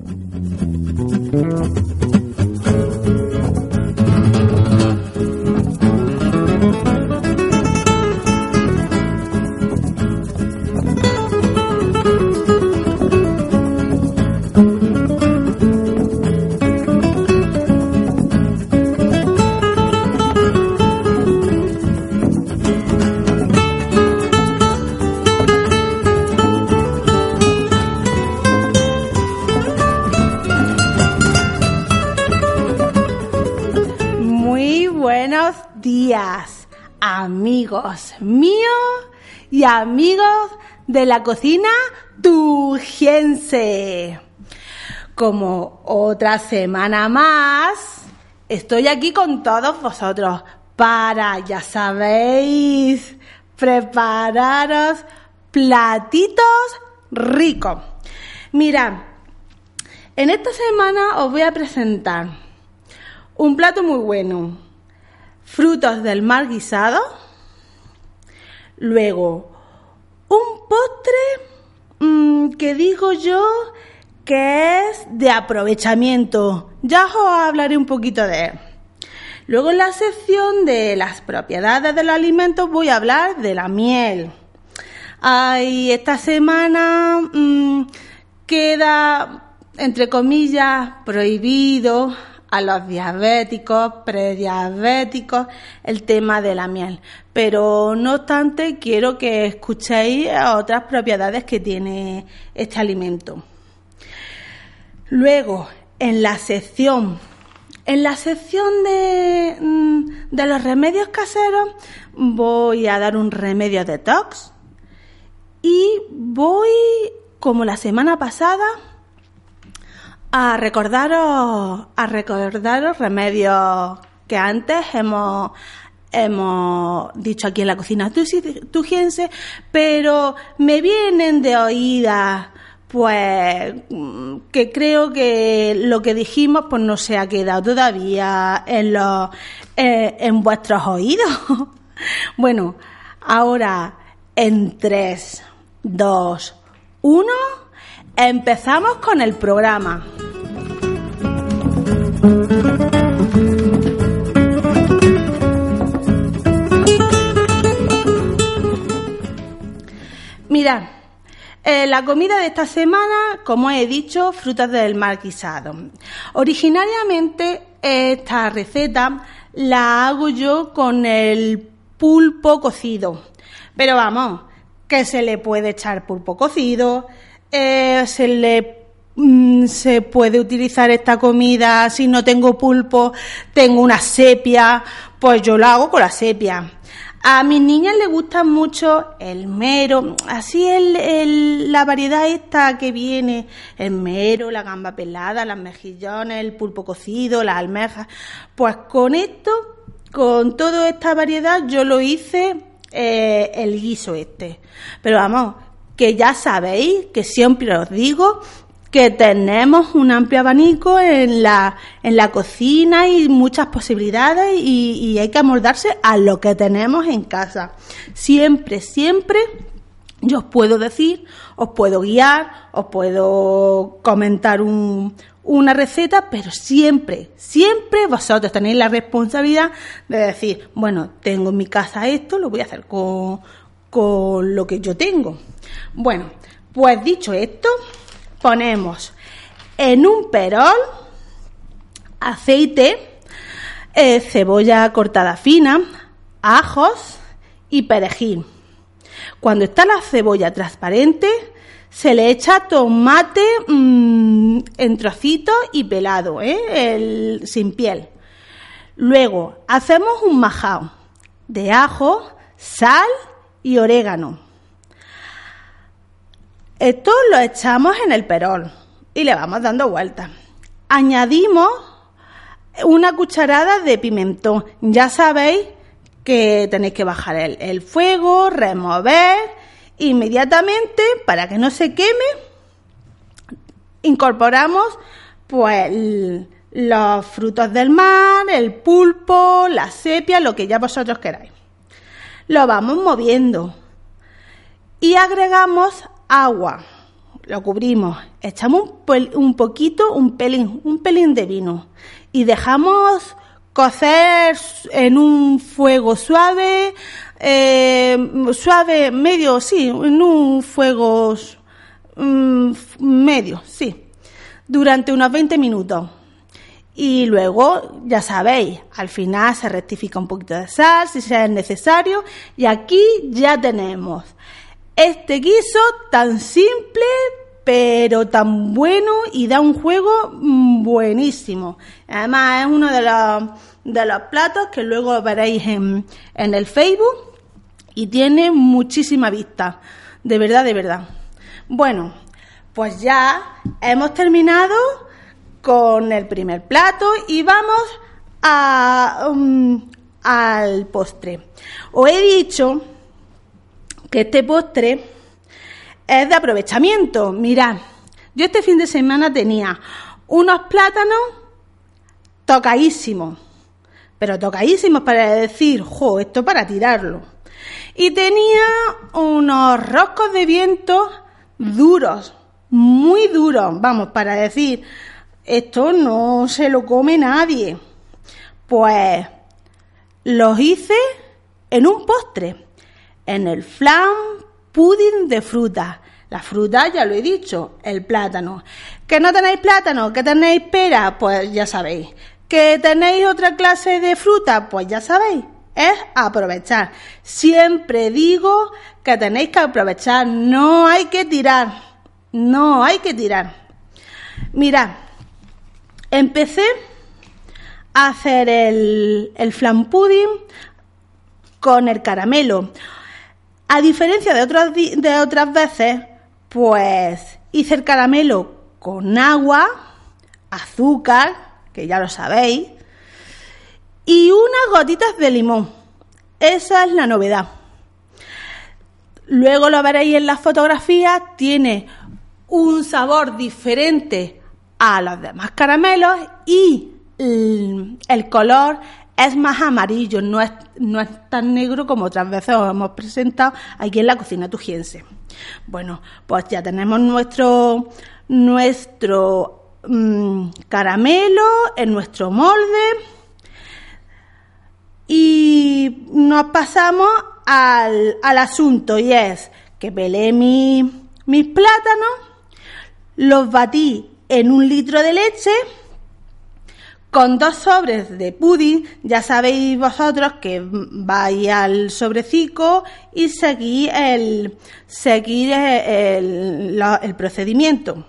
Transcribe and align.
Thank 0.00 1.34
you. 2.14 2.17
Amigos 39.68 40.50
de 40.86 41.04
la 41.04 41.22
cocina 41.22 41.68
tujiense. 42.22 44.18
Como 45.14 45.82
otra 45.84 46.38
semana 46.38 47.08
más, 47.08 48.02
estoy 48.48 48.88
aquí 48.88 49.12
con 49.12 49.42
todos 49.42 49.82
vosotros 49.82 50.42
para, 50.74 51.38
ya 51.40 51.60
sabéis, 51.60 53.16
prepararos 53.56 55.04
platitos 55.50 56.44
ricos. 57.10 57.82
Mirad, 58.52 58.94
en 60.16 60.30
esta 60.30 60.50
semana 60.52 61.18
os 61.18 61.30
voy 61.30 61.42
a 61.42 61.52
presentar 61.52 62.28
un 63.36 63.54
plato 63.54 63.82
muy 63.82 63.98
bueno, 63.98 64.56
frutos 65.44 66.02
del 66.02 66.22
mar 66.22 66.48
guisado, 66.48 67.00
luego 68.78 69.47
un 70.28 70.68
postre 70.68 72.00
mm, 72.00 72.50
que 72.50 72.74
digo 72.74 73.12
yo 73.12 73.44
que 74.24 74.90
es 74.90 75.06
de 75.10 75.30
aprovechamiento. 75.30 76.70
Ya 76.82 77.06
os 77.06 77.48
hablaré 77.48 77.76
un 77.76 77.86
poquito 77.86 78.26
de 78.26 78.46
él. 78.46 78.52
Luego 79.46 79.70
en 79.70 79.78
la 79.78 79.92
sección 79.92 80.66
de 80.66 80.94
las 80.96 81.22
propiedades 81.22 81.94
de 81.94 82.04
los 82.04 82.14
alimentos 82.14 82.70
voy 82.70 82.90
a 82.90 82.96
hablar 82.96 83.38
de 83.38 83.54
la 83.54 83.68
miel. 83.68 84.30
Ay, 85.22 85.90
esta 85.90 86.18
semana 86.18 87.20
mm, 87.32 87.86
queda, 88.46 89.54
entre 89.78 90.10
comillas, 90.10 90.90
prohibido 91.06 92.14
a 92.50 92.60
los 92.60 92.86
diabéticos, 92.86 93.92
prediabéticos, 94.04 95.46
el 95.84 96.02
tema 96.02 96.40
de 96.40 96.54
la 96.54 96.68
miel. 96.68 97.00
Pero 97.32 97.94
no 97.94 98.14
obstante, 98.14 98.78
quiero 98.78 99.18
que 99.18 99.46
escuchéis 99.46 100.28
otras 100.54 100.84
propiedades 100.84 101.44
que 101.44 101.60
tiene 101.60 102.26
este 102.54 102.78
alimento. 102.78 103.42
Luego, 105.10 105.68
en 105.98 106.22
la 106.22 106.38
sección, 106.38 107.18
en 107.86 108.02
la 108.02 108.16
sección 108.16 108.84
de, 108.84 109.56
mm, 109.60 110.10
de 110.30 110.46
los 110.46 110.62
remedios 110.62 111.08
caseros, 111.08 111.70
voy 112.12 112.86
a 112.86 112.98
dar 112.98 113.16
un 113.16 113.30
remedio 113.30 113.84
detox 113.84 114.52
y 115.62 116.00
voy, 116.10 116.68
como 117.40 117.64
la 117.64 117.76
semana 117.76 118.18
pasada, 118.18 118.64
a 120.30 120.56
recordaros, 120.56 121.86
a 121.96 122.06
recordaros 122.06 122.98
remedios 122.98 123.98
que 124.26 124.36
antes 124.36 124.84
hemos, 124.94 125.52
hemos 126.12 127.10
dicho 127.14 127.48
aquí 127.48 127.62
en 127.62 127.68
la 127.68 127.76
cocina 127.76 128.12
tujiense, 128.70 129.30
pero 129.72 130.34
me 130.58 130.82
vienen 130.82 131.40
de 131.40 131.56
oídas, 131.56 132.48
pues 132.88 133.74
que 134.50 134.70
creo 134.72 135.12
que 135.12 135.74
lo 135.76 136.02
que 136.02 136.14
dijimos 136.14 136.66
pues 136.68 136.82
no 136.82 136.96
se 136.96 137.18
ha 137.18 137.26
quedado 137.26 137.62
todavía 137.62 138.64
en 138.66 138.92
los 138.92 139.30
eh, 139.76 140.16
en 140.20 140.42
vuestros 140.42 140.86
oídos. 140.86 141.28
bueno, 142.36 142.76
ahora 143.22 143.94
en 144.36 144.78
3, 144.78 145.42
2, 145.82 146.54
1 147.02 147.67
Empezamos 148.20 148.96
con 148.96 149.20
el 149.20 149.34
programa. 149.34 150.04
Mirad, 160.48 160.82
eh, 161.62 161.86
la 161.86 162.04
comida 162.04 162.38
de 162.38 162.46
esta 162.46 162.66
semana, 162.66 163.38
como 163.44 163.70
he 163.70 163.86
dicho, 163.86 164.32
frutas 164.32 164.68
del 164.72 164.96
mar 164.96 165.20
guisado. 165.22 165.76
Originariamente 166.32 167.62
esta 167.80 168.50
receta 168.50 169.24
la 169.52 170.08
hago 170.08 170.28
yo 170.28 170.72
con 170.74 171.06
el 171.06 171.70
pulpo 171.96 172.60
cocido. 172.60 173.22
Pero 173.76 173.94
vamos, 173.94 174.40
que 174.88 175.04
se 175.04 175.22
le 175.22 175.38
puede 175.38 175.68
echar 175.68 176.04
pulpo 176.04 176.36
cocido, 176.36 177.06
eh, 177.50 178.04
se 178.06 178.28
le 178.28 178.78
mm, 179.16 179.66
se 179.66 180.02
puede 180.02 180.40
utilizar 180.40 180.90
esta 180.90 181.18
comida 181.18 181.88
si 181.90 182.06
no 182.06 182.24
tengo 182.24 182.58
pulpo, 182.58 183.12
tengo 183.54 183.80
una 183.80 183.98
sepia, 183.98 184.82
pues 185.18 185.42
yo 185.42 185.58
lo 185.58 185.66
hago 185.66 185.90
con 185.90 186.00
la 186.00 186.10
sepia. 186.10 186.72
A 187.22 187.42
mis 187.42 187.60
niñas 187.60 187.96
les 187.98 188.08
gusta 188.08 188.44
mucho 188.44 189.16
el 189.18 189.48
mero, 189.48 190.14
así 190.28 190.66
el, 190.68 191.72
la 191.72 191.84
variedad 191.84 192.28
esta 192.28 192.78
que 192.78 192.92
viene, 192.92 193.48
el 193.76 193.90
mero, 193.90 194.52
la 194.52 194.62
gamba 194.62 194.94
pelada, 194.94 195.44
las 195.44 195.58
mejillones, 195.58 196.38
el 196.38 196.54
pulpo 196.54 196.84
cocido, 196.84 197.42
las 197.42 197.56
almejas. 197.56 198.06
Pues 198.54 198.76
con 198.88 199.16
esto, 199.16 199.50
con 200.12 200.56
toda 200.56 200.88
esta 200.88 201.14
variedad, 201.14 201.66
yo 201.66 201.82
lo 201.84 202.00
hice 202.00 202.56
eh, 202.92 203.50
el 203.52 203.80
guiso 203.80 204.14
este. 204.14 204.60
Pero 205.02 205.16
vamos, 205.16 205.54
que 205.98 206.14
ya 206.14 206.32
sabéis 206.32 207.06
que 207.12 207.24
siempre 207.24 207.76
os 207.76 207.90
digo 207.90 208.40
que 208.92 209.10
tenemos 209.10 209.96
un 209.96 210.12
amplio 210.12 210.40
abanico 210.40 210.98
en 210.98 211.42
la, 211.42 211.76
en 212.04 212.16
la 212.16 212.30
cocina 212.30 213.08
y 213.08 213.28
muchas 213.28 213.66
posibilidades 213.66 214.54
y, 214.56 215.18
hay 215.18 215.28
que 215.28 215.38
amoldarse 215.38 215.98
a 216.02 216.16
lo 216.16 216.40
que 216.40 216.54
tenemos 216.54 217.06
en 217.06 217.24
casa. 217.24 217.72
Siempre, 218.14 218.80
siempre 218.80 219.40
yo 220.20 220.38
os 220.38 220.44
puedo 220.44 220.78
decir, 220.78 221.24
os 221.56 221.70
puedo 221.70 222.00
guiar, 222.00 222.68
os 222.72 222.86
puedo 222.86 223.98
comentar 224.02 224.62
un, 224.62 225.14
una 225.48 225.72
receta, 225.74 226.28
pero 226.30 226.50
siempre, 226.50 227.30
siempre 227.36 228.06
vosotros 228.06 228.52
tenéis 228.52 228.76
la 228.76 228.88
responsabilidad 228.88 229.72
de 230.06 230.18
decir, 230.18 230.70
bueno, 230.74 231.10
tengo 231.22 231.50
en 231.50 231.56
mi 231.56 231.66
casa 231.66 232.06
esto, 232.06 232.38
lo 232.38 232.50
voy 232.50 232.60
a 232.60 232.64
hacer 232.64 232.84
con, 232.86 233.40
con 233.90 234.54
lo 234.54 234.66
que 234.66 234.80
yo 234.80 234.96
tengo. 234.96 235.38
Bueno, 235.94 236.30
pues 236.72 237.02
dicho 237.02 237.32
esto, 237.32 237.68
ponemos 238.40 239.12
en 239.76 240.06
un 240.06 240.30
perol 240.30 240.76
aceite, 242.20 243.20
eh, 243.94 244.20
cebolla 244.20 244.92
cortada 244.92 245.36
fina, 245.36 245.80
ajos 246.42 247.18
y 247.70 247.82
perejil. 247.82 248.44
Cuando 249.40 249.64
está 249.64 249.84
la 249.84 250.00
cebolla 250.00 250.52
transparente, 250.52 251.28
se 251.90 252.14
le 252.14 252.30
echa 252.30 252.68
tomate 252.68 253.44
mmm, 253.66 254.60
en 254.76 254.96
trocitos 254.98 255.54
y 255.72 255.84
pelado, 255.84 256.40
¿eh? 256.42 256.58
El, 256.94 257.46
sin 257.46 257.72
piel. 257.72 258.08
Luego 258.96 259.64
hacemos 259.68 260.22
un 260.22 260.38
majao 260.40 260.90
de 261.46 261.72
ajo, 261.72 262.30
sal 262.56 263.06
y 263.62 263.78
orégano. 263.78 264.38
Esto 266.78 267.10
lo 267.32 267.38
echamos 267.38 267.96
en 268.04 268.12
el 268.12 268.24
perol 268.24 268.70
y 269.14 269.24
le 269.24 269.34
vamos 269.34 269.62
dando 269.62 269.88
vueltas. 269.88 270.30
añadimos 270.88 271.68
una 272.84 273.14
cucharada 273.14 273.80
de 273.80 273.98
pimentón. 273.98 274.64
Ya 274.80 275.08
sabéis 275.08 275.66
que 276.24 276.68
tenéis 276.70 276.94
que 276.94 277.04
bajar 277.04 277.36
el, 277.36 277.82
fuego, 277.82 278.50
remover 278.50 279.36
inmediatamente 279.98 281.02
para 281.26 281.48
que 281.48 281.58
no 281.58 281.70
se 281.70 281.94
queme. 281.94 282.08
Incorporamos 284.02 284.98
pues 285.46 286.46
los 286.70 287.26
frutos 287.26 287.72
del 287.72 287.90
mar, 287.90 288.46
el 288.50 288.74
pulpo, 288.74 289.66
la 289.68 289.90
sepia, 289.90 290.38
lo 290.38 290.54
que 290.54 290.66
ya 290.66 290.78
vosotros 290.78 291.18
queráis. 291.18 291.50
Lo 292.48 292.66
vamos 292.66 292.96
moviendo 292.96 293.74
y 295.00 295.16
agregamos 295.16 296.04
agua. 296.28 296.82
Lo 297.44 297.62
cubrimos, 297.62 298.16
echamos 298.40 298.90
un, 299.34 299.54
poquito, 299.54 300.14
un 300.14 300.38
pelín, 300.38 300.80
un 300.82 301.02
pelín 301.02 301.34
de 301.34 301.44
vino 301.44 301.88
y 302.32 302.44
dejamos 302.44 303.36
cocer 303.74 304.56
en 304.90 305.18
un 305.18 305.60
fuego 305.60 306.16
suave, 306.16 306.94
eh, 307.38 308.16
suave, 308.52 309.10
medio, 309.10 309.60
sí, 309.60 309.88
en 309.88 310.22
un 310.22 310.62
fuego 310.62 311.34
mm, 312.16 312.72
medio, 312.98 313.60
sí, 313.66 314.04
durante 314.66 315.12
unos 315.12 315.30
20 315.30 315.58
minutos. 315.58 316.17
Y 317.00 317.26
luego, 317.26 318.00
ya 318.06 318.20
sabéis, 318.20 318.80
al 318.96 319.08
final 319.08 319.54
se 319.54 319.68
rectifica 319.68 320.18
un 320.18 320.26
poquito 320.26 320.54
de 320.54 320.66
sal 320.66 321.06
si 321.06 321.20
sea 321.20 321.46
necesario. 321.46 322.24
Y 322.56 322.66
aquí 322.66 323.00
ya 323.30 323.60
tenemos 323.60 324.24
este 324.96 325.34
guiso 325.34 325.78
tan 326.10 326.40
simple, 326.40 327.04
pero 327.62 328.26
tan 328.26 328.74
bueno 328.74 329.12
y 329.32 329.46
da 329.46 329.60
un 329.60 329.74
juego 329.74 330.10
buenísimo. 330.32 331.78
Además, 332.08 332.62
es 332.62 332.72
uno 332.72 332.92
de 332.92 333.02
los, 333.02 333.44
de 333.84 334.04
los 334.04 334.22
platos 334.22 334.66
que 334.72 334.82
luego 334.82 335.22
veréis 335.22 335.68
en, 335.68 336.04
en 336.34 336.52
el 336.52 336.66
Facebook 336.66 337.38
y 337.94 338.08
tiene 338.08 338.50
muchísima 338.50 339.30
vista. 339.30 339.80
De 340.24 340.36
verdad, 340.36 340.64
de 340.64 340.74
verdad. 340.74 341.08
Bueno, 341.68 342.12
pues 342.72 343.00
ya 343.00 343.40
hemos 343.80 344.14
terminado 344.14 344.74
con 345.62 346.12
el 346.12 346.28
primer 346.28 346.64
plato 346.64 347.06
y 347.26 347.42
vamos 347.42 347.82
a, 348.42 349.28
um, 349.30 349.90
al 350.22 350.86
postre. 350.86 351.48
Os 351.92 352.08
he 352.10 352.20
dicho 352.20 352.82
que 354.10 354.22
este 354.22 354.42
postre 354.42 355.04
es 356.06 356.28
de 356.28 356.34
aprovechamiento. 356.34 357.32
Mirad, 357.32 357.76
yo 358.34 358.46
este 358.46 358.62
fin 358.62 358.78
de 358.78 358.86
semana 358.86 359.32
tenía 359.32 359.78
unos 360.26 360.60
plátanos 360.68 361.18
tocadísimos, 362.44 363.38
pero 364.18 364.38
tocadísimos 364.38 365.02
para 365.02 365.34
decir, 365.34 365.82
jo, 365.82 366.18
esto 366.20 366.44
para 366.44 366.66
tirarlo. 366.66 367.22
Y 367.94 368.12
tenía 368.12 368.62
unos 369.14 369.86
roscos 369.86 370.32
de 370.32 370.46
viento 370.46 371.10
duros, 371.58 372.34
muy 372.70 373.28
duros, 373.28 373.80
vamos, 373.80 374.08
para 374.08 374.34
decir, 374.34 374.84
esto 375.48 375.92
no 375.94 376.46
se 376.46 376.68
lo 376.68 376.84
come 376.84 377.16
nadie. 377.16 377.78
Pues 378.66 379.26
los 380.24 380.60
hice 380.60 380.94
en 381.70 381.86
un 381.86 382.04
postre, 382.04 382.66
en 383.24 383.48
el 383.48 383.62
flan 383.62 384.08
pudding 384.72 385.26
de 385.26 385.40
fruta. 385.40 386.02
La 386.28 386.42
fruta, 386.42 386.88
ya 386.88 387.06
lo 387.06 387.14
he 387.14 387.22
dicho, 387.22 387.78
el 387.82 388.04
plátano. 388.04 388.62
¿Que 389.06 389.18
no 389.18 389.32
tenéis 389.32 389.60
plátano? 389.60 390.12
¿Que 390.12 390.22
tenéis 390.22 390.64
pera? 390.70 391.16
Pues 391.18 391.50
ya 391.50 391.66
sabéis. 391.66 392.08
¿Que 392.46 392.78
tenéis 392.78 393.26
otra 393.26 393.56
clase 393.56 394.00
de 394.00 394.16
fruta? 394.16 394.68
Pues 394.68 394.86
ya 394.86 395.00
sabéis. 395.00 395.44
Es 395.74 395.98
aprovechar. 396.14 396.92
Siempre 397.22 398.10
digo 398.10 398.70
que 399.02 399.16
tenéis 399.16 399.48
que 399.48 399.60
aprovechar. 399.60 400.26
No 400.26 400.86
hay 400.86 401.06
que 401.06 401.24
tirar. 401.24 401.72
No 402.32 402.84
hay 402.84 402.98
que 402.98 403.14
tirar. 403.14 403.54
Mirad, 404.52 404.90
Empecé 406.10 406.66
a 407.94 408.08
hacer 408.08 408.48
el, 408.48 409.32
el 409.34 409.52
flan 409.52 409.90
pudding 409.90 410.28
con 411.60 411.88
el 411.88 412.02
caramelo. 412.02 412.72
A 413.68 413.80
diferencia 413.80 414.32
de 414.34 414.42
otras, 414.42 414.72
de 414.74 415.20
otras 415.20 415.52
veces, 415.52 416.00
pues 416.48 417.38
hice 417.52 417.74
el 417.74 417.84
caramelo 417.84 418.54
con 418.78 419.18
agua, 419.18 419.66
azúcar, 420.50 421.36
que 421.72 421.86
ya 421.86 421.98
lo 421.98 422.08
sabéis, 422.08 422.68
y 424.06 424.30
unas 424.30 424.80
gotitas 424.80 425.18
de 425.18 425.30
limón. 425.30 425.70
Esa 426.40 426.84
es 426.84 426.92
la 426.92 427.06
novedad. 427.06 427.48
Luego 429.26 429.68
lo 429.68 429.82
veréis 429.82 430.16
en 430.16 430.24
las 430.24 430.40
fotografías, 430.40 431.20
tiene 431.36 431.86
un 432.46 432.84
sabor 432.84 433.36
diferente 433.36 434.37
a 434.78 435.02
los 435.02 435.20
demás 435.20 435.50
caramelos 435.52 436.18
y 436.46 436.92
el 437.18 438.28
color 438.28 438.78
es 439.16 439.36
más 439.36 439.60
amarillo, 439.60 440.22
no 440.22 440.40
es, 440.40 440.52
no 440.78 441.00
es 441.00 441.08
tan 441.28 441.52
negro 441.52 441.86
como 441.86 442.04
otras 442.04 442.30
veces 442.30 442.54
os 442.54 442.70
hemos 442.70 442.90
presentado 442.90 443.52
aquí 443.76 443.98
en 443.98 444.06
la 444.06 444.16
cocina 444.16 444.48
tujiense. 444.48 445.04
Bueno, 445.66 446.00
pues 446.26 446.44
ya 446.48 446.62
tenemos 446.62 447.00
nuestro, 447.00 447.88
nuestro 448.28 449.72
mm, 449.86 450.50
caramelo 450.68 451.42
en 451.76 451.92
nuestro 451.92 452.30
molde 452.30 453.04
y 455.08 456.06
nos 456.12 456.44
pasamos 456.44 457.08
al, 457.44 458.18
al 458.22 458.38
asunto 458.38 459.00
y 459.00 459.12
es 459.12 459.50
que 459.80 459.90
pelé 459.90 460.32
mis 460.32 461.46
plátanos, 461.46 462.14
los 463.16 463.50
batí 463.50 464.08
en 464.28 464.50
un 464.50 464.68
litro 464.68 465.02
de 465.02 465.12
leche 465.12 465.50
con 467.10 467.38
dos 467.38 467.56
sobres 467.56 468.18
de 468.18 468.32
pudding, 468.32 468.84
ya 469.02 469.22
sabéis 469.22 469.78
vosotros 469.78 470.34
que 470.42 470.62
vais 470.62 471.48
al 471.48 471.90
sobrecico 471.90 472.84
y 473.14 473.30
seguís 473.30 473.90
el, 473.94 474.56
seguir 474.86 475.52
el, 475.52 476.82
el, 477.02 477.14
procedimiento. 477.14 478.04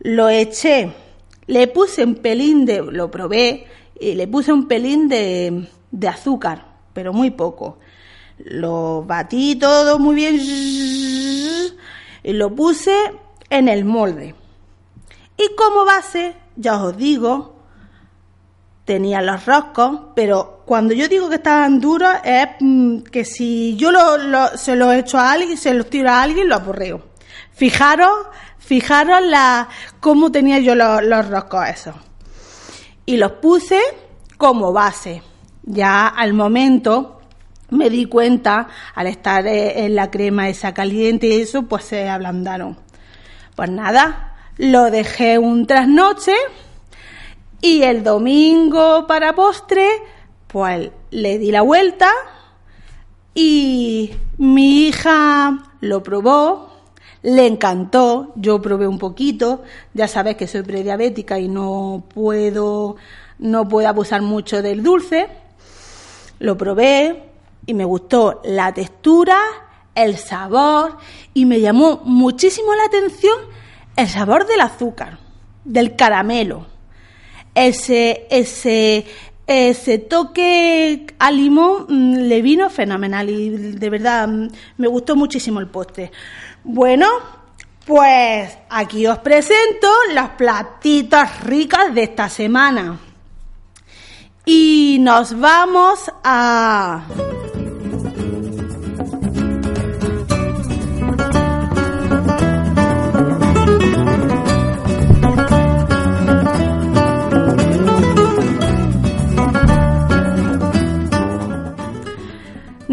Lo 0.00 0.28
eché, 0.28 0.92
le 1.46 1.66
puse 1.68 2.04
un 2.04 2.16
pelín 2.16 2.66
de, 2.66 2.82
lo 2.82 3.10
probé, 3.10 3.66
y 3.98 4.14
le 4.14 4.28
puse 4.28 4.52
un 4.52 4.68
pelín 4.68 5.08
de, 5.08 5.66
de 5.90 6.08
azúcar, 6.08 6.66
pero 6.92 7.12
muy 7.12 7.30
poco. 7.30 7.78
Lo 8.38 9.04
batí 9.06 9.56
todo 9.56 9.98
muy 9.98 10.14
bien 10.14 10.38
y 12.22 12.32
lo 12.32 12.54
puse 12.54 12.94
en 13.50 13.68
el 13.68 13.84
molde. 13.84 14.34
Y 15.40 15.54
como 15.56 15.86
base, 15.86 16.36
ya 16.54 16.76
os 16.82 16.94
digo, 16.98 17.56
tenía 18.84 19.22
los 19.22 19.46
roscos, 19.46 20.00
pero 20.14 20.64
cuando 20.66 20.92
yo 20.92 21.08
digo 21.08 21.30
que 21.30 21.36
estaban 21.36 21.80
duros 21.80 22.12
es 22.22 22.46
mm, 22.60 22.98
que 23.04 23.24
si 23.24 23.74
yo 23.76 23.90
se 24.56 24.76
los 24.76 24.94
echo 24.94 25.16
a 25.16 25.32
alguien, 25.32 25.56
se 25.56 25.72
los 25.72 25.88
tiro 25.88 26.10
a 26.10 26.20
alguien, 26.20 26.46
lo 26.46 26.56
aburreo. 26.56 27.06
Fijaros, 27.52 28.26
fijaros 28.58 29.22
la, 29.22 29.70
cómo 30.00 30.30
tenía 30.30 30.58
yo 30.58 30.74
los, 30.74 31.02
los 31.04 31.26
roscos 31.30 31.68
esos. 31.68 31.94
Y 33.06 33.16
los 33.16 33.32
puse 33.32 33.80
como 34.36 34.74
base. 34.74 35.22
Ya 35.62 36.06
al 36.06 36.34
momento 36.34 37.22
me 37.70 37.88
di 37.88 38.04
cuenta, 38.04 38.68
al 38.94 39.06
estar 39.06 39.46
eh, 39.46 39.86
en 39.86 39.94
la 39.94 40.10
crema 40.10 40.50
esa 40.50 40.74
caliente 40.74 41.28
y 41.28 41.40
eso, 41.40 41.62
pues 41.62 41.84
se 41.84 42.10
ablandaron. 42.10 42.76
Pues 43.56 43.70
nada, 43.70 44.29
lo 44.60 44.90
dejé 44.90 45.38
un 45.38 45.66
trasnoche 45.66 46.34
y 47.62 47.82
el 47.82 48.04
domingo 48.04 49.06
para 49.06 49.34
postre, 49.34 49.88
pues 50.48 50.90
le 51.10 51.38
di 51.38 51.50
la 51.50 51.62
vuelta 51.62 52.10
y 53.34 54.10
mi 54.36 54.82
hija 54.82 55.72
lo 55.80 56.02
probó, 56.02 56.68
le 57.22 57.46
encantó, 57.46 58.34
yo 58.36 58.60
probé 58.60 58.86
un 58.86 58.98
poquito, 58.98 59.62
ya 59.94 60.06
sabes 60.06 60.36
que 60.36 60.46
soy 60.46 60.62
prediabética 60.62 61.38
y 61.38 61.48
no 61.48 62.04
puedo 62.12 62.96
no 63.38 63.66
puedo 63.66 63.88
abusar 63.88 64.20
mucho 64.20 64.60
del 64.60 64.82
dulce. 64.82 65.26
Lo 66.38 66.58
probé 66.58 67.30
y 67.64 67.72
me 67.72 67.86
gustó 67.86 68.42
la 68.44 68.74
textura, 68.74 69.38
el 69.94 70.18
sabor 70.18 70.98
y 71.32 71.46
me 71.46 71.60
llamó 71.60 72.02
muchísimo 72.04 72.74
la 72.74 72.84
atención 72.84 73.38
el 73.96 74.08
sabor 74.08 74.46
del 74.46 74.60
azúcar, 74.60 75.18
del 75.64 75.96
caramelo, 75.96 76.66
ese, 77.54 78.26
ese, 78.30 79.06
ese 79.46 79.98
toque 79.98 81.06
a 81.18 81.30
limón 81.30 81.86
mm, 81.88 82.14
le 82.28 82.42
vino 82.42 82.70
fenomenal 82.70 83.28
y 83.28 83.48
de 83.50 83.90
verdad 83.90 84.28
mm, 84.28 84.48
me 84.78 84.88
gustó 84.88 85.16
muchísimo 85.16 85.60
el 85.60 85.68
postre. 85.68 86.10
Bueno, 86.64 87.06
Pues 87.86 88.56
aquí 88.68 89.06
os 89.06 89.18
presento 89.18 89.88
los 90.14 90.28
platitos 90.30 91.40
ricos 91.42 91.92
de 91.92 92.04
esta 92.04 92.28
semana. 92.28 93.00
Y 94.44 94.98
nos 95.00 95.38
vamos 95.38 96.10
a... 96.22 97.02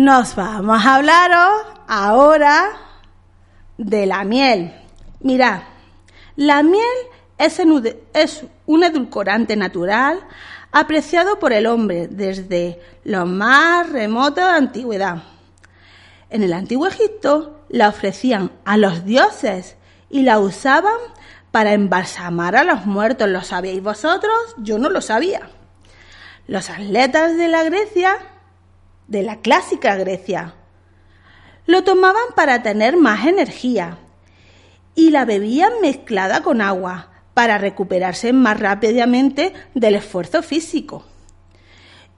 Nos 0.08 0.36
vamos 0.36 0.86
a 0.86 0.96
hablaros 0.96 1.66
ahora 1.86 2.70
de 3.78 4.06
la 4.06 4.24
miel. 4.24 4.74
Mirad, 5.20 5.64
la 6.38 6.64
miel 6.64 6.86
es 7.38 7.60
un 8.66 8.84
edulcorante 8.86 9.58
natural 9.58 10.22
apreciado 10.72 11.40
por 11.40 11.52
el 11.52 11.68
hombre 11.68 12.08
desde 12.08 12.80
lo 13.04 13.26
más 13.26 13.90
remoto 13.90 14.40
de 14.40 14.52
antigüedad. 14.52 15.24
En 16.30 16.42
el 16.42 16.54
antiguo 16.54 16.88
Egipto 16.88 17.66
la 17.68 17.90
ofrecían 17.90 18.54
a 18.64 18.78
los 18.78 19.04
dioses 19.04 19.76
y 20.10 20.22
la 20.22 20.40
usaban 20.40 21.00
para 21.52 21.74
embalsamar 21.74 22.56
a 22.56 22.64
los 22.64 22.86
muertos. 22.86 23.28
¿Lo 23.28 23.42
sabíais 23.42 23.84
vosotros? 23.84 24.56
Yo 24.56 24.80
no 24.80 24.90
lo 24.90 25.02
sabía. 25.02 25.50
Los 26.48 26.70
atletas 26.70 27.36
de 27.36 27.50
la 27.50 27.64
Grecia 27.64 28.20
de 29.08 29.24
la 29.24 29.38
clásica 29.38 29.96
Grecia. 29.96 30.54
Lo 31.66 31.84
tomaban 31.84 32.34
para 32.36 32.64
tener 32.64 32.98
más 32.98 33.26
energía 33.26 33.98
y 34.96 35.12
la 35.12 35.26
bebían 35.26 35.74
mezclada 35.82 36.42
con 36.42 36.62
agua 36.62 37.10
para 37.34 37.58
recuperarse 37.58 38.34
más 38.34 38.60
rápidamente 38.60 39.54
del 39.74 39.96
esfuerzo 39.96 40.42
físico. 40.42 41.06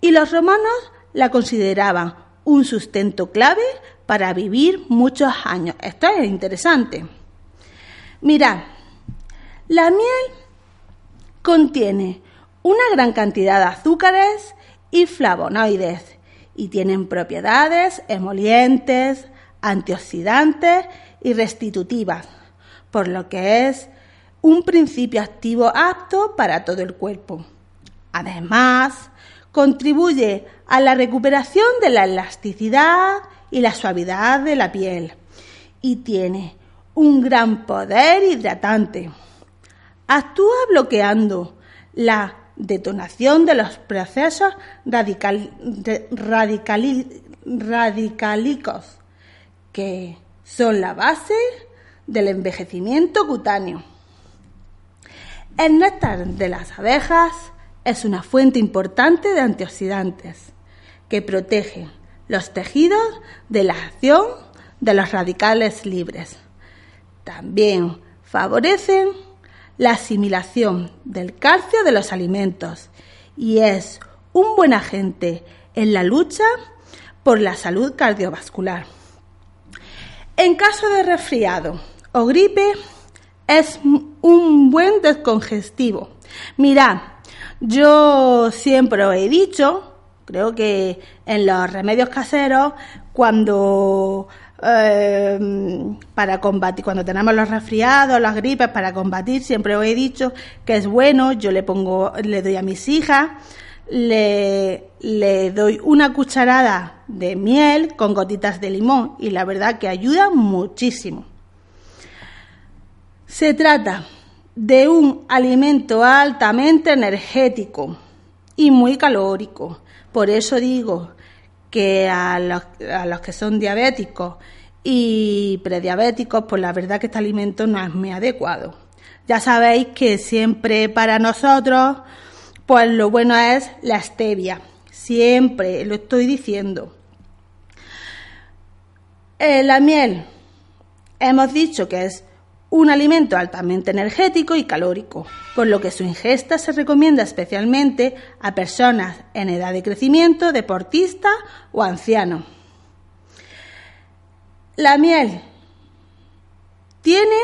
Y 0.02 0.12
los 0.12 0.32
romanos 0.32 0.92
la 1.14 1.30
consideraban 1.30 2.16
un 2.46 2.64
sustento 2.64 3.32
clave 3.32 3.64
para 4.06 4.34
vivir 4.34 4.86
muchos 4.88 5.34
años. 5.44 5.76
Esto 5.82 6.08
es 6.08 6.26
interesante. 6.26 7.06
Mirad, 8.22 8.60
la 9.68 9.90
miel 9.90 10.00
contiene 11.42 12.22
una 12.64 12.84
gran 12.94 13.14
cantidad 13.14 13.60
de 13.60 13.66
azúcares 13.66 14.56
y 14.92 15.06
flavonoides 15.06 16.19
y 16.60 16.68
tienen 16.68 17.08
propiedades 17.08 18.04
emolientes, 18.10 19.28
antioxidantes 19.62 20.88
y 21.22 21.32
restitutivas, 21.32 22.28
por 22.92 23.08
lo 23.08 23.30
que 23.30 23.70
es 23.70 23.88
un 24.42 24.64
principio 24.64 25.22
activo 25.22 25.72
apto 25.74 26.36
para 26.36 26.66
todo 26.66 26.82
el 26.82 26.96
cuerpo. 26.96 27.46
Además, 28.12 29.10
contribuye 29.54 30.48
a 30.68 30.82
la 30.82 30.96
recuperación 30.96 31.66
de 31.82 31.92
la 31.92 32.04
elasticidad 32.04 33.20
y 33.50 33.62
la 33.62 33.74
suavidad 33.74 34.42
de 34.42 34.58
la 34.58 34.74
piel 34.74 35.14
y 35.82 35.96
tiene 35.98 36.58
un 36.94 37.22
gran 37.22 37.66
poder 37.66 38.22
hidratante. 38.24 39.10
Actúa 40.08 40.56
bloqueando 40.70 41.56
la 41.94 42.36
detonación 42.60 43.48
de 43.48 43.56
los 43.56 43.80
procesos 43.80 44.54
radical, 44.86 45.52
radicálicos, 47.50 49.00
que 49.72 50.18
son 50.44 50.82
la 50.82 50.94
base 50.94 51.34
del 52.06 52.28
envejecimiento 52.28 53.26
cutáneo. 53.26 53.84
El 55.58 55.80
néctar 55.80 56.28
de 56.28 56.50
las 56.50 56.78
abejas 56.78 57.34
es 57.84 58.06
una 58.06 58.22
fuente 58.24 58.60
importante 58.60 59.34
de 59.34 59.40
antioxidantes 59.40 60.54
que 61.08 61.22
protege 61.22 61.88
los 62.28 62.54
tejidos 62.54 63.22
de 63.48 63.64
la 63.64 63.74
acción 63.74 64.26
de 64.80 64.94
los 64.94 65.12
radicales 65.12 65.86
libres. 65.86 66.38
También 67.24 68.00
favorecen 68.24 69.10
la 69.80 69.92
asimilación 69.92 70.92
del 71.06 71.38
calcio 71.38 71.84
de 71.86 71.94
los 71.94 72.12
alimentos 72.12 72.90
y 73.38 73.60
es 73.60 74.02
un 74.34 74.58
buen 74.58 74.74
agente 74.74 75.46
en 75.74 75.94
la 75.94 76.04
lucha 76.04 76.44
por 77.24 77.40
la 77.40 77.56
salud 77.56 77.96
cardiovascular. 77.96 78.86
En 80.36 80.56
caso 80.56 80.90
de 80.90 81.04
resfriado 81.04 81.80
o 82.12 82.26
gripe, 82.26 82.74
es 83.48 83.80
un 84.22 84.70
buen 84.70 85.02
descongestivo. 85.02 86.10
Mirad, 86.58 86.98
yo 87.62 88.52
siempre 88.52 89.06
os 89.06 89.16
he 89.16 89.30
dicho, 89.30 89.96
creo 90.26 90.54
que 90.54 91.00
en 91.26 91.46
los 91.46 91.72
remedios 91.72 92.10
caseros, 92.10 92.74
cuando 93.14 94.28
Em, 94.62 95.98
para 96.14 96.42
combatir, 96.42 96.84
cuando 96.84 97.06
tenemos 97.06 97.34
los 97.34 97.50
resfriados, 97.50 98.20
las 98.20 98.36
gripes, 98.36 98.68
para 98.70 98.94
combatir, 98.94 99.42
siempre 99.42 99.78
os 99.78 99.86
he 99.86 99.96
dicho 99.96 100.34
que 100.66 100.76
es 100.76 100.86
bueno, 100.86 101.32
yo 101.32 101.52
le 101.52 101.64
pongo, 101.64 102.12
le 102.22 102.42
doy 102.42 102.58
a 102.58 102.62
mis 102.62 102.90
hijas, 102.90 103.30
le, 103.90 104.90
le 105.00 105.52
doy 105.52 105.80
una 105.82 106.12
cucharada 106.14 107.04
de 107.08 107.38
miel 107.38 107.96
con 107.96 108.14
gotitas 108.14 108.60
de 108.60 108.70
limón 108.70 109.16
y 109.18 109.30
la 109.30 109.46
verdad 109.46 109.80
que 109.80 109.88
ayuda 109.88 110.30
muchísimo. 110.30 111.26
Se 113.28 113.54
trata 113.54 114.08
de 114.56 114.90
un 114.90 115.26
alimento 115.30 116.04
altamente 116.04 116.92
energético 116.92 117.96
y 118.58 118.72
muy 118.72 118.98
calórico. 118.98 119.80
Por 120.12 120.30
eso 120.30 120.58
digo 120.58 121.12
que 121.70 122.10
a 122.10 122.40
los, 122.40 122.64
a 122.92 123.06
los 123.06 123.20
que 123.22 123.34
son 123.34 123.60
diabéticos 123.60 124.36
y 124.84 125.60
prediabéticos, 125.64 126.46
pues 126.48 126.62
la 126.62 126.74
verdad 126.74 127.00
que 127.00 127.08
este 127.08 127.18
alimento 127.18 127.68
no 127.68 127.82
es 127.84 127.94
muy 127.94 128.12
adecuado. 128.12 128.76
Ya 129.28 129.40
sabéis 129.40 129.88
que 129.94 130.18
siempre 130.18 130.90
para 130.90 131.20
nosotros, 131.20 131.98
pues 132.66 132.90
lo 132.90 133.10
bueno 133.10 133.36
es 133.36 133.70
la 133.82 134.02
stevia. 134.02 134.62
Siempre 134.90 135.86
lo 135.86 135.96
estoy 135.96 136.26
diciendo. 136.26 136.96
Eh, 139.38 139.64
la 139.64 139.80
miel, 139.80 140.26
hemos 141.20 141.54
dicho 141.54 141.88
que 141.88 142.06
es 142.06 142.24
un 142.70 142.90
alimento 142.90 143.36
altamente 143.36 143.92
energético 143.92 144.56
y 144.56 144.66
calórico, 144.66 145.26
por 145.56 145.68
lo 145.68 145.82
que 145.82 145.92
su 145.92 146.04
ingesta 146.04 146.58
se 146.58 146.72
recomienda 146.72 147.24
especialmente 147.24 148.16
a 148.40 148.54
personas 148.54 149.18
en 149.34 149.50
edad 149.50 149.74
de 149.74 149.84
crecimiento, 149.84 150.52
deportistas 150.52 151.34
o 151.72 151.84
ancianos. 151.84 152.44
La 154.76 154.98
miel 154.98 155.42
tiene 157.02 157.36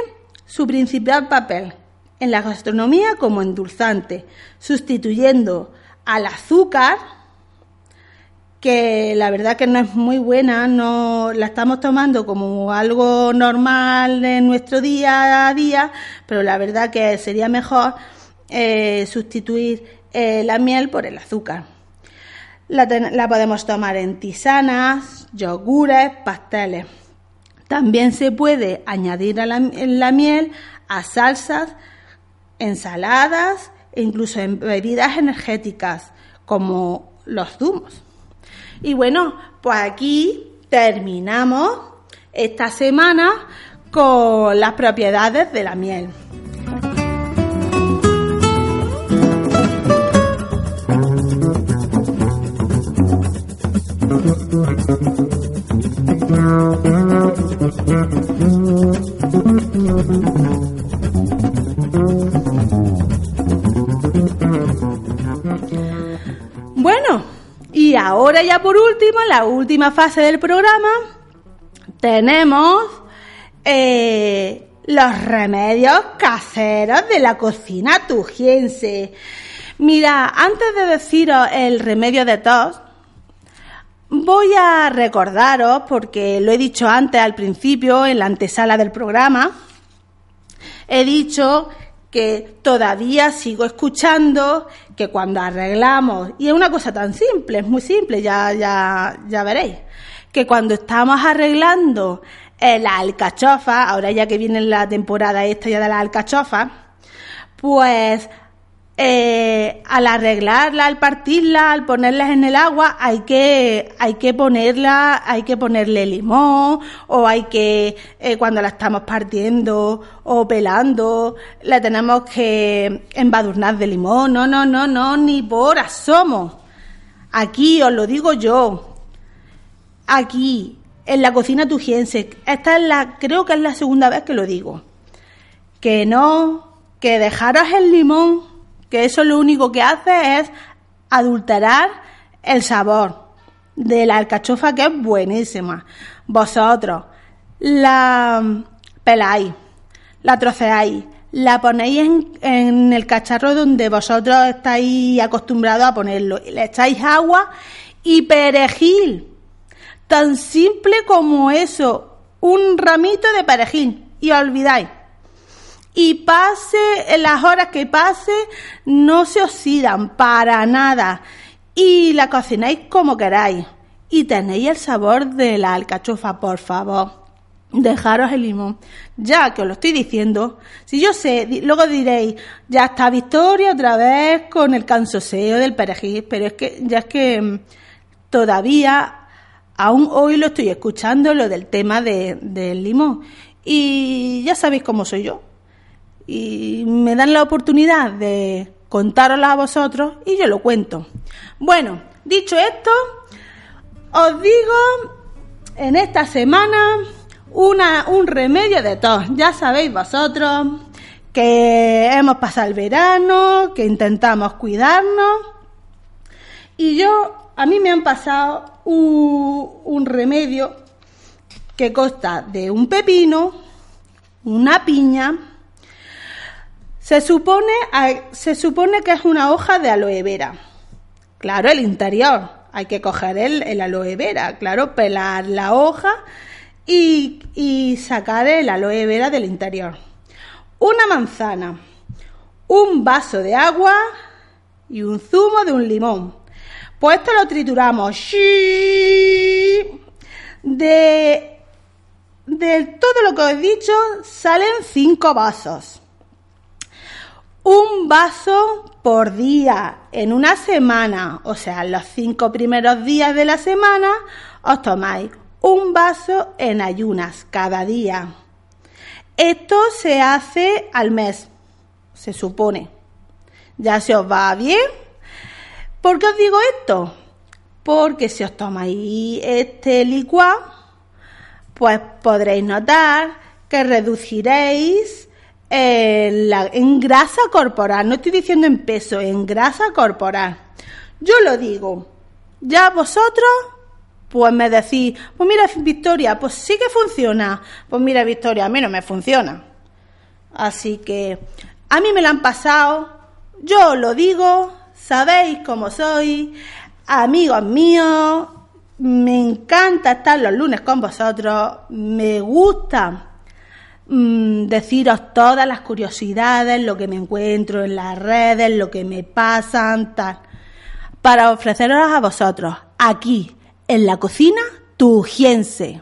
su 0.46 0.68
principal 0.68 1.28
papel 1.28 1.74
en 2.20 2.32
la 2.32 2.42
gastronomía 2.42 3.16
como 3.16 3.42
endulzante, 3.42 4.26
sustituyendo 4.60 5.74
al 6.06 6.28
azúcar, 6.28 6.98
que 8.66 9.14
la 9.16 9.30
verdad 9.30 9.58
que 9.58 9.68
no 9.68 9.78
es 9.78 9.94
muy 9.94 10.18
buena, 10.18 10.68
no 10.68 11.32
la 11.34 11.46
estamos 11.46 11.80
tomando 11.82 12.26
como 12.26 12.74
algo 12.74 13.32
normal 13.32 14.26
en 14.26 14.48
nuestro 14.48 14.82
día 14.82 15.48
a 15.48 15.54
día, 15.54 15.92
pero 16.26 16.42
la 16.42 16.58
verdad 16.58 16.90
que 16.90 17.16
sería 17.20 17.48
mejor 17.48 17.94
eh, 18.50 19.06
sustituir 19.06 19.86
eh, 20.14 20.44
la 20.44 20.58
miel 20.58 20.90
por 20.90 21.06
el 21.06 21.16
azúcar. 21.16 21.66
La, 22.68 22.88
podemos 23.28 23.68
tomar 23.68 23.98
en 23.98 24.20
tisanas, 24.20 25.28
yogures, 25.32 26.14
pasteles. 26.26 26.88
También 27.68 28.14
se 28.14 28.32
puede 28.32 28.82
añadir 28.88 29.36
la, 29.36 29.60
la 29.60 30.12
miel 30.12 30.54
a 30.88 31.04
salsas, 31.04 31.76
ensaladas 32.58 33.70
e 33.92 34.02
incluso 34.02 34.40
en 34.40 34.60
bebidas 34.60 35.20
energéticas 35.20 36.14
como 36.46 37.14
los 37.26 37.60
zumos. 37.60 38.02
Y 38.86 38.94
bueno, 38.94 39.34
pues 39.62 39.78
aquí 39.80 40.44
terminamos 40.70 41.72
esta 42.32 42.70
semana 42.70 43.32
con 43.90 44.60
las 44.60 44.74
propiedades 44.74 45.52
de 45.52 45.64
la 45.64 45.74
miel. 45.74 46.10
Ahora 68.06 68.44
ya 68.44 68.62
por 68.62 68.78
último, 68.78 69.20
la 69.28 69.46
última 69.46 69.92
fase 69.92 70.22
del 70.22 70.38
programa, 70.38 70.90
tenemos 72.00 72.84
eh, 73.64 74.68
los 74.86 75.26
remedios 75.26 76.00
caseros 76.20 77.10
de 77.10 77.20
la 77.20 77.36
cocina 77.36 78.06
tujiense. 78.08 79.14
Mira, 79.80 80.30
antes 80.30 80.76
de 80.76 80.86
deciros 80.86 81.48
el 81.52 81.80
remedio 81.80 82.26
de 82.26 82.38
tos, 82.38 82.80
voy 84.10 84.54
a 84.54 84.92
recordaros, 84.92 85.84
porque 85.90 86.40
lo 86.40 86.52
he 86.52 86.60
dicho 86.60 86.88
antes 86.88 87.20
al 87.20 87.34
principio, 87.34 88.06
en 88.06 88.20
la 88.20 88.28
antesala 88.28 88.78
del 88.78 88.92
programa, 88.92 89.52
he 90.88 91.04
dicho 91.04 91.70
que 92.16 92.60
todavía 92.62 93.30
sigo 93.30 93.66
escuchando 93.66 94.70
que 94.96 95.10
cuando 95.10 95.42
arreglamos, 95.42 96.32
y 96.38 96.48
es 96.48 96.54
una 96.54 96.72
cosa 96.72 96.94
tan 96.94 97.14
simple, 97.14 97.60
es 97.60 97.68
muy 97.68 97.82
simple, 97.82 98.22
ya, 98.22 98.54
ya, 98.54 99.20
ya 99.28 99.44
veréis, 99.44 99.76
que 100.32 100.48
cuando 100.48 100.76
estamos 100.76 101.20
arreglando 101.26 102.22
la 102.62 103.00
alcachofa, 103.00 103.90
ahora 103.90 104.12
ya 104.12 104.28
que 104.28 104.38
viene 104.38 104.62
la 104.62 104.88
temporada 104.88 105.44
esta 105.44 105.70
ya 105.70 105.82
de 105.82 105.90
la 105.90 106.00
alcachofa, 106.00 106.94
pues 107.58 108.30
eh, 108.98 109.84
al 109.86 110.08
arreglarla, 110.08 110.86
al 110.86 111.00
partirla, 111.00 111.74
al 111.74 111.86
ponerlas 111.86 112.30
en 112.30 112.46
el 112.46 112.56
agua, 112.56 112.96
hay 112.98 113.20
que, 113.22 113.94
hay 114.00 114.14
que 114.14 114.34
ponerla, 114.34 115.22
hay 115.26 115.44
que 115.44 115.58
ponerle 115.58 116.06
limón, 116.06 116.80
o 117.08 117.28
hay 117.28 117.44
que, 117.44 117.98
eh, 118.20 118.38
cuando 118.38 118.62
la 118.62 118.70
estamos 118.70 119.02
partiendo 119.02 120.02
o 120.24 120.48
pelando, 120.48 121.36
la 121.64 121.82
tenemos 121.82 122.24
que 122.24 123.06
embadurnar 123.14 123.78
de 123.78 123.88
limón. 123.88 124.32
No, 124.32 124.48
no, 124.48 124.66
no, 124.66 124.88
no, 124.88 125.18
ni 125.18 125.44
por 125.44 125.78
asomo. 125.78 126.62
Aquí 127.34 127.82
os 127.82 127.92
lo 127.92 128.08
digo 128.08 128.32
yo. 128.32 128.96
Aquí, 130.08 130.78
en 131.06 131.22
la 131.22 131.34
cocina 131.34 131.68
tujiense. 131.68 132.30
Esta 132.46 132.78
es 132.78 132.84
la, 132.84 133.18
creo 133.20 133.44
que 133.44 133.54
es 133.54 133.60
la 133.60 133.76
segunda 133.76 134.10
vez 134.10 134.24
que 134.24 134.34
lo 134.34 134.46
digo. 134.46 134.84
Que 135.82 136.06
no, 136.06 136.78
que 137.02 137.20
dejaros 137.20 137.68
el 137.74 137.92
limón 137.92 138.55
eso 139.04 139.24
lo 139.24 139.40
único 139.40 139.72
que 139.72 139.82
hace 139.82 140.40
es 140.40 140.52
adulterar 141.10 141.90
el 142.44 142.64
sabor 142.64 143.26
de 143.76 144.06
la 144.06 144.18
alcachofa 144.18 144.74
que 144.74 144.86
es 144.86 145.02
buenísima. 145.02 145.86
Vosotros 146.28 147.04
la 147.60 148.64
peláis, 149.04 149.52
la 150.24 150.40
troceáis, 150.40 151.04
la 151.32 151.60
ponéis 151.60 152.00
en, 152.00 152.32
en, 152.42 152.94
el 152.94 153.06
cacharro 153.06 153.54
donde 153.54 153.90
vosotros 153.90 154.38
estáis 154.48 155.20
acostumbrados 155.22 155.86
a 155.86 155.94
ponerlo. 155.94 156.40
Le 156.40 156.66
echáis 156.66 157.04
agua 157.04 157.50
y 158.04 158.22
perejil. 158.22 159.28
Tan 160.08 160.38
simple 160.38 160.94
como 161.06 161.52
eso. 161.52 162.20
Un 162.40 162.78
ramito 162.78 163.28
de 163.36 163.44
perejil. 163.44 164.06
Y 164.22 164.32
olvidáis 164.32 164.88
y 165.96 166.14
pase, 166.14 166.78
las 167.18 167.42
horas 167.44 167.68
que 167.68 167.86
pase, 167.86 168.34
no 168.84 169.26
se 169.26 169.42
oxidan 169.42 170.18
para 170.18 170.66
nada. 170.66 171.22
Y 171.74 172.12
la 172.14 172.30
cocináis 172.30 172.80
como 172.90 173.16
queráis. 173.16 173.66
Y 174.10 174.26
tenéis 174.26 174.70
el 174.70 174.78
sabor 174.78 175.26
de 175.26 175.58
la 175.58 175.74
alcachofa, 175.74 176.40
por 176.40 176.58
favor. 176.58 177.24
Dejaros 177.72 178.32
el 178.34 178.42
limón. 178.42 178.78
Ya 179.16 179.54
que 179.54 179.62
os 179.62 179.68
lo 179.68 179.74
estoy 179.74 179.94
diciendo, 179.94 180.60
si 180.84 181.02
yo 181.02 181.14
sé, 181.14 181.48
luego 181.64 181.88
diréis, 181.88 182.36
ya 182.68 182.86
está 182.86 183.10
Victoria 183.10 183.72
otra 183.72 183.96
vez 183.96 184.44
con 184.50 184.74
el 184.74 184.84
cansoseo 184.84 185.58
del 185.58 185.76
perejil, 185.76 186.26
pero 186.26 186.46
es 186.46 186.54
que 186.54 186.80
ya 186.82 187.00
es 187.00 187.06
que 187.06 187.42
mm, 187.42 187.60
todavía, 188.30 189.28
aún 189.78 190.10
hoy 190.12 190.36
lo 190.38 190.48
estoy 190.48 190.70
escuchando, 190.70 191.34
lo 191.34 191.48
del 191.48 191.68
tema 191.68 192.02
de, 192.02 192.38
del 192.42 192.84
limón. 192.84 193.22
Y 193.64 194.44
ya 194.46 194.56
sabéis 194.56 194.84
cómo 194.84 195.06
soy 195.06 195.24
yo 195.24 195.55
y 196.28 196.84
me 196.88 197.16
dan 197.16 197.34
la 197.34 197.44
oportunidad 197.44 198.12
de 198.12 198.72
contároslo 198.90 199.46
a 199.46 199.56
vosotros 199.56 200.14
y 200.26 200.38
yo 200.38 200.48
lo 200.48 200.60
cuento. 200.60 201.08
Bueno, 201.60 202.02
dicho 202.24 202.58
esto, 202.58 202.92
os 204.12 204.42
digo 204.42 205.16
en 205.76 205.96
esta 205.96 206.26
semana 206.26 206.78
una, 207.52 208.06
un 208.08 208.28
remedio 208.28 208.82
de 208.82 208.96
tos. 208.96 209.26
Ya 209.36 209.54
sabéis 209.54 209.94
vosotros 209.94 210.68
que 211.34 212.10
hemos 212.14 212.38
pasado 212.38 212.68
el 212.68 212.74
verano, 212.74 213.74
que 213.76 213.86
intentamos 213.86 214.54
cuidarnos 214.54 215.56
y 216.78 216.98
yo, 216.98 217.52
a 217.56 217.66
mí 217.66 217.80
me 217.80 217.90
han 217.90 218.04
pasado 218.04 218.82
un 218.86 220.06
remedio 220.06 220.76
que 221.76 221.94
consta 221.94 222.42
de 222.42 222.70
un 222.70 222.88
pepino, 222.88 223.54
una 224.44 224.86
piña, 224.86 225.55
se 227.06 227.22
supone, 227.22 227.72
se 228.32 228.56
supone 228.56 229.04
que 229.04 229.12
es 229.12 229.26
una 229.26 229.52
hoja 229.52 229.78
de 229.78 229.92
aloe 229.92 230.24
vera. 230.24 230.56
Claro, 231.38 231.70
el 231.70 231.80
interior. 231.80 232.50
Hay 232.72 232.88
que 232.88 233.00
coger 233.00 233.38
el, 233.38 233.62
el 233.62 233.80
aloe 233.80 234.16
vera, 234.16 234.58
claro, 234.58 234.96
pelar 234.96 235.46
la 235.46 235.76
hoja 235.76 236.12
y, 236.88 237.44
y 237.54 237.98
sacar 237.98 238.48
el 238.48 238.70
aloe 238.70 239.06
vera 239.06 239.30
del 239.30 239.46
interior. 239.46 239.96
Una 240.80 241.06
manzana, 241.06 241.80
un 242.66 243.04
vaso 243.04 243.38
de 243.38 243.54
agua 243.54 243.94
y 244.90 245.04
un 245.04 245.20
zumo 245.20 245.64
de 245.64 245.74
un 245.74 245.88
limón. 245.88 246.36
Pues 247.00 247.20
esto 247.20 247.34
lo 247.34 247.48
trituramos. 247.48 248.32
De, 250.64 251.60
de 252.48 252.86
todo 253.00 253.22
lo 253.30 253.36
que 253.36 253.42
os 253.44 253.52
he 253.52 253.58
dicho 253.58 253.94
salen 254.24 254.84
cinco 254.84 255.36
vasos 255.36 256.02
un 257.66 258.08
vaso 258.08 258.86
por 259.02 259.36
día 259.36 260.02
en 260.12 260.34
una 260.34 260.56
semana, 260.56 261.42
o 261.46 261.56
sea, 261.56 261.84
los 261.84 262.04
cinco 262.06 262.52
primeros 262.52 263.04
días 263.04 263.34
de 263.34 263.44
la 263.44 263.58
semana, 263.58 264.12
os 264.62 264.84
tomáis 264.84 265.32
un 265.62 265.92
vaso 265.92 266.54
en 266.60 266.80
ayunas 266.80 267.48
cada 267.50 267.84
día. 267.84 268.36
Esto 269.36 269.78
se 270.00 270.22
hace 270.22 270.92
al 270.94 271.10
mes, 271.10 271.48
se 272.14 272.34
supone. 272.34 272.88
Ya 273.80 274.00
se 274.00 274.16
os 274.16 274.32
va 274.32 274.54
bien. 274.54 274.88
¿Por 276.02 276.20
qué 276.20 276.28
os 276.28 276.38
digo 276.38 276.58
esto? 276.80 277.16
Porque 277.82 278.30
si 278.30 278.44
os 278.44 278.56
tomáis 278.56 279.42
este 279.44 280.06
licuado, 280.06 280.62
pues 281.74 282.00
podréis 282.22 282.64
notar 282.64 283.40
que 283.68 283.84
reduciréis 283.84 285.25
en, 285.70 287.00
grasa 287.00 287.42
corporal, 287.52 288.08
no 288.08 288.16
estoy 288.16 288.32
diciendo 288.32 288.68
en 288.68 288.80
peso, 288.86 289.20
en 289.20 289.46
grasa 289.46 289.86
corporal. 289.94 290.58
Yo 291.20 291.34
lo 291.44 291.58
digo, 291.58 292.08
ya 292.62 292.90
vosotros, 292.90 293.50
pues 294.30 294.54
me 294.54 294.70
decís, 294.70 295.18
pues 295.38 295.48
mira 295.48 295.70
Victoria, 295.78 296.40
pues 296.40 296.54
sí 296.54 296.78
que 296.78 296.90
funciona. 296.90 297.62
Pues 297.90 298.02
mira 298.02 298.24
Victoria, 298.24 298.66
a 298.66 298.70
mí 298.70 298.82
no 298.82 298.90
me 298.90 299.02
funciona. 299.02 299.64
Así 300.54 300.98
que 301.00 301.40
a 301.90 302.00
mí 302.00 302.14
me 302.14 302.22
lo 302.22 302.30
han 302.30 302.42
pasado, 302.42 303.10
yo 303.62 303.96
lo 303.96 304.14
digo, 304.14 304.72
sabéis 304.94 305.60
cómo 305.66 305.90
soy, 305.90 306.54
amigos 307.08 307.64
míos, 307.64 308.48
me 308.98 309.40
encanta 309.40 310.14
estar 310.14 310.40
los 310.40 310.54
lunes 310.54 310.82
con 310.82 311.02
vosotros, 311.02 311.80
me 311.90 312.40
gusta 312.40 313.25
Mm, 314.08 314.68
deciros 314.68 315.34
todas 315.34 315.68
las 315.68 315.82
curiosidades, 315.82 316.82
lo 316.82 316.96
que 316.96 317.08
me 317.08 317.16
encuentro 317.16 317.84
en 317.84 317.96
las 317.96 318.18
redes, 318.20 318.78
lo 318.78 318.92
que 318.92 319.04
me 319.04 319.24
pasan, 319.24 320.14
tal, 320.14 320.40
para 321.22 321.52
ofreceros 321.52 322.12
a 322.12 322.20
vosotros 322.20 322.76
aquí 323.00 323.56
en 323.88 324.06
la 324.06 324.18
cocina 324.18 324.62
tujiense. 324.98 326.02